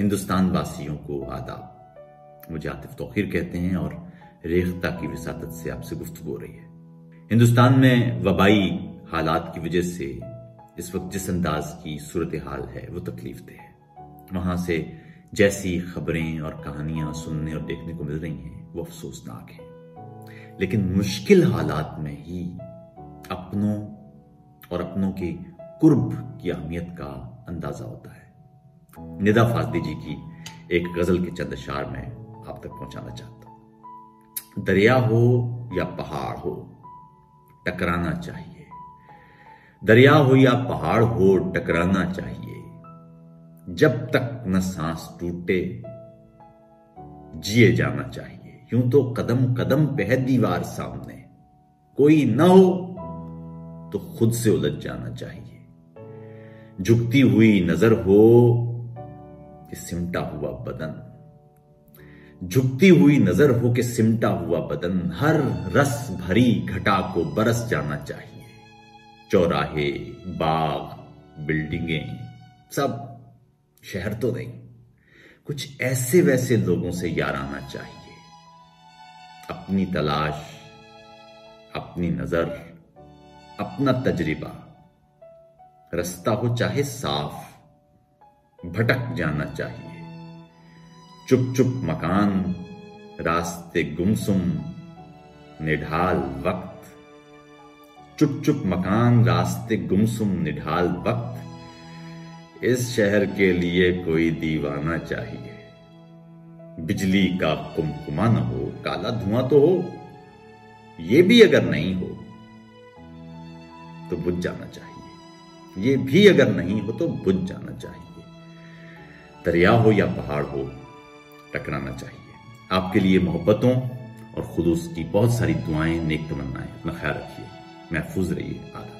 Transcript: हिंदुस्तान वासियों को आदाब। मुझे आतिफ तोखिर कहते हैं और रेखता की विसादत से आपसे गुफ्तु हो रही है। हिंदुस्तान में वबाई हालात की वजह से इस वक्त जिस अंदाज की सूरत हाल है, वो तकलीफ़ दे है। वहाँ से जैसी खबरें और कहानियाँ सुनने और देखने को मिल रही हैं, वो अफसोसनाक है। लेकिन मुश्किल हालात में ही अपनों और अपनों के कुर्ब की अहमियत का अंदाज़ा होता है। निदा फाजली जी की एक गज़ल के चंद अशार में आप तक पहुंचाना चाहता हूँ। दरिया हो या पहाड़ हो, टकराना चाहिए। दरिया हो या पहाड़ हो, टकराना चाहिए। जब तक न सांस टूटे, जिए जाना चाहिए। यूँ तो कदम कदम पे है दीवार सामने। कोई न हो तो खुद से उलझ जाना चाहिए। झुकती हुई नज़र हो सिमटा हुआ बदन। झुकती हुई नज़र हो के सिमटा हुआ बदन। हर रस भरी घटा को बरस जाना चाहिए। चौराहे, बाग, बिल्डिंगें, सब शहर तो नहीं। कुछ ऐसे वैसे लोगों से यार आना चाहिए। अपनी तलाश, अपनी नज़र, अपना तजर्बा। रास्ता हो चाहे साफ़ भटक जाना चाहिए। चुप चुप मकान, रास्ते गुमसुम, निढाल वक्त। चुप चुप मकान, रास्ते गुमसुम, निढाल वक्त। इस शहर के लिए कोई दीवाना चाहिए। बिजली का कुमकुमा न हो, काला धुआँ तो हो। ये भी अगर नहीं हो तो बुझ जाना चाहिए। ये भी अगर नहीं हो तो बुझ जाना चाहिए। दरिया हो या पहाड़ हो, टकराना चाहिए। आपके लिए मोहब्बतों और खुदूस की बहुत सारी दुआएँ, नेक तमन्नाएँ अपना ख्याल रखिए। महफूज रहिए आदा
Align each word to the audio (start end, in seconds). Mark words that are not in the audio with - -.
हिंदुस्तान 0.00 0.50
वासियों 0.50 0.96
को 0.96 1.24
आदाब। 1.24 1.94
मुझे 2.52 2.68
आतिफ 2.68 2.94
तोखिर 2.94 3.30
कहते 3.32 3.58
हैं 3.58 3.76
और 3.76 4.12
रेखता 4.46 4.90
की 4.90 5.06
विसादत 5.06 5.50
से 5.50 5.70
आपसे 5.70 5.96
गुफ्तु 5.96 6.24
हो 6.24 6.36
रही 6.36 6.52
है। 6.52 6.64
हिंदुस्तान 7.24 7.78
में 7.78 8.22
वबाई 8.22 8.90
हालात 9.12 9.52
की 9.54 9.60
वजह 9.60 9.82
से 9.82 10.20
इस 10.78 10.94
वक्त 10.94 11.12
जिस 11.12 11.30
अंदाज 11.30 11.82
की 11.84 11.98
सूरत 11.98 12.30
हाल 12.46 12.62
है, 12.62 12.88
वो 12.90 13.00
तकलीफ़ 13.00 13.42
दे 13.42 13.52
है। 13.52 13.76
वहाँ 14.32 14.56
से 14.56 14.98
जैसी 15.34 15.80
खबरें 15.80 16.40
और 16.40 16.62
कहानियाँ 16.64 17.12
सुनने 17.12 17.54
और 17.54 17.62
देखने 17.62 17.94
को 17.94 18.04
मिल 18.04 18.18
रही 18.18 18.36
हैं, 18.36 18.72
वो 18.72 18.82
अफसोसनाक 18.82 19.50
है। 19.50 19.70
लेकिन 20.60 20.94
मुश्किल 20.96 21.52
हालात 21.52 21.96
में 21.98 22.24
ही 22.24 22.58
अपनों 23.30 23.94
और 24.72 24.80
अपनों 24.80 25.12
के 25.12 25.32
कुर्ब 25.60 26.38
की 26.42 26.50
अहमियत 26.50 26.88
का 26.90 27.44
अंदाज़ा 27.48 27.84
होता 27.84 28.12
है। 28.12 28.29
निदा 28.98 29.44
फाजली 29.44 29.80
जी 29.80 29.94
की 29.94 30.16
एक 30.76 30.92
गज़ल 30.98 31.24
के 31.24 31.30
चंद 31.30 31.52
अशार 31.52 31.84
में 31.84 32.02
आप 32.48 32.60
तक 32.64 32.70
पहुंचाना 32.70 33.10
चाहता 33.10 33.50
हूँ। 33.50 34.64
दरिया 34.64 34.94
हो 34.94 35.20
या 35.74 35.84
पहाड़ 35.84 36.36
हो, 36.38 36.52
टकराना 37.68 38.12
चाहिए। 38.12 38.66
दरिया 39.84 40.14
हो 40.14 40.36
या 40.36 40.52
पहाड़ 40.52 41.02
हो, 41.02 41.36
टकराना 41.38 42.04
चाहिए। 42.12 42.56
जब 43.74 44.06
तक 44.10 44.44
न 44.48 44.60
सांस 44.60 45.08
टूटे, 45.20 45.82
जिए 47.40 47.72
जाना 47.72 48.02
चाहिए। 48.02 48.66
यूँ 48.74 48.90
तो 48.90 49.02
कदम 49.12 49.54
कदम 49.54 49.86
पे 49.86 50.02
है 50.02 50.16
दीवार 50.16 50.62
सामने। 50.62 51.24
कोई 51.98 52.24
न 52.24 52.40
हो 52.40 52.66
तो 53.92 53.98
खुद 53.98 54.32
से 54.32 54.50
उलझ 54.50 54.72
जाना 54.82 55.14
चाहिए। 55.14 55.66
झुकती 56.80 57.20
हुई 57.20 57.60
नज़र 57.60 57.92
हो 57.92 58.66
सिमटा 59.76 60.20
हुआ 60.20 60.50
बदन। 60.50 61.06
झुकती 62.48 62.88
हुई 62.88 63.18
नज़र 63.18 63.50
हो 63.50 63.72
के 63.72 63.82
सिमटा 63.82 64.28
हुआ 64.28 64.60
बदन। 64.60 65.12
हर 65.14 65.36
रस 65.72 66.10
भरी 66.10 66.54
घटा 66.54 67.00
को 67.14 67.24
बरस 67.24 67.66
जाना 67.66 67.96
चाहिए। 67.96 68.44
चौराहे, 69.30 69.90
बाग, 70.26 70.96
बिल्डिंगें, 71.46 72.18
सब 72.72 73.06
शहर 73.84 74.12
तो 74.12 74.32
नहीं। 74.32 74.48
कुछ 75.46 75.80
ऐसे 75.80 76.20
वैसे 76.20 76.56
लोगों 76.56 76.90
से 76.90 77.08
यार 77.08 77.34
आना 77.34 77.60
चाहिए। 77.68 78.14
अपनी 79.50 79.86
तलाश, 79.86 80.42
अपनी 81.76 82.10
नज़र, 82.10 82.44
अपना 83.60 83.92
तजर्बा। 83.92 84.66
रास्ता 85.94 86.30
हो 86.30 86.56
चाहे 86.56 86.82
साफ़ 86.82 87.49
भटक 88.66 89.14
जाना 89.14 89.44
चाहिए। 89.44 90.02
चुप 91.28 91.54
चुप 91.56 91.72
मकान, 91.84 92.30
रास्ते 93.20 93.82
गुमसुम, 93.84 94.40
निढाल 95.62 96.16
वक्त। 96.16 96.82
चुप 98.18 98.42
चुप 98.46 98.62
मकान, 98.66 99.24
रास्ते 99.24 99.76
गुमसुम, 99.76 100.28
निढाल 100.28 100.88
वक्त। 100.88 102.64
इस 102.64 102.96
शहर 102.96 103.26
के 103.26 103.52
लिए 103.52 103.92
कोई 103.92 104.30
दीवाना 104.30 104.98
चाहिए। 104.98 105.56
बिजली 106.80 107.26
का 107.38 107.54
कुमकुमा 107.54 108.26
न 108.28 108.36
हो, 108.36 108.72
काला 108.84 109.10
धुआँ 109.10 109.48
तो 109.48 109.60
हो। 109.60 109.84
ये 111.00 111.22
भी 111.22 111.40
अगर 111.40 111.64
नहीं 111.64 111.94
हो 111.94 112.08
तो 114.10 114.16
बुझ 114.16 114.34
जाना 114.34 114.66
चाहिए। 114.66 115.88
ये 115.88 115.96
भी 115.96 116.26
अगर 116.26 116.54
नहीं 116.54 116.80
हो 116.80 116.92
तो 116.92 117.08
बुझ 117.08 117.36
जाना 117.36 117.78
चाहिए। 117.78 118.09
दरिया 119.44 119.70
हो 119.70 119.92
या 119.92 120.06
पहाड़ 120.06 120.44
हो, 120.44 120.70
टकराना 121.54 121.92
चाहिए। 121.92 122.16
आपके 122.72 123.00
लिए 123.00 123.18
मोहब्बतों 123.18 123.72
और 124.34 124.52
खुदूस 124.56 124.92
की 124.96 125.04
बहुत 125.04 125.38
सारी 125.38 125.54
दुआएँ, 125.54 126.00
नेक 126.00 126.28
तमन्नाएँ 126.28 126.68
अपना 126.68 126.92
ख्याल 126.92 127.14
रखिए। 127.14 127.46
महफूज 127.92 128.32
रहिए 128.32 128.60
आदा 128.76 128.99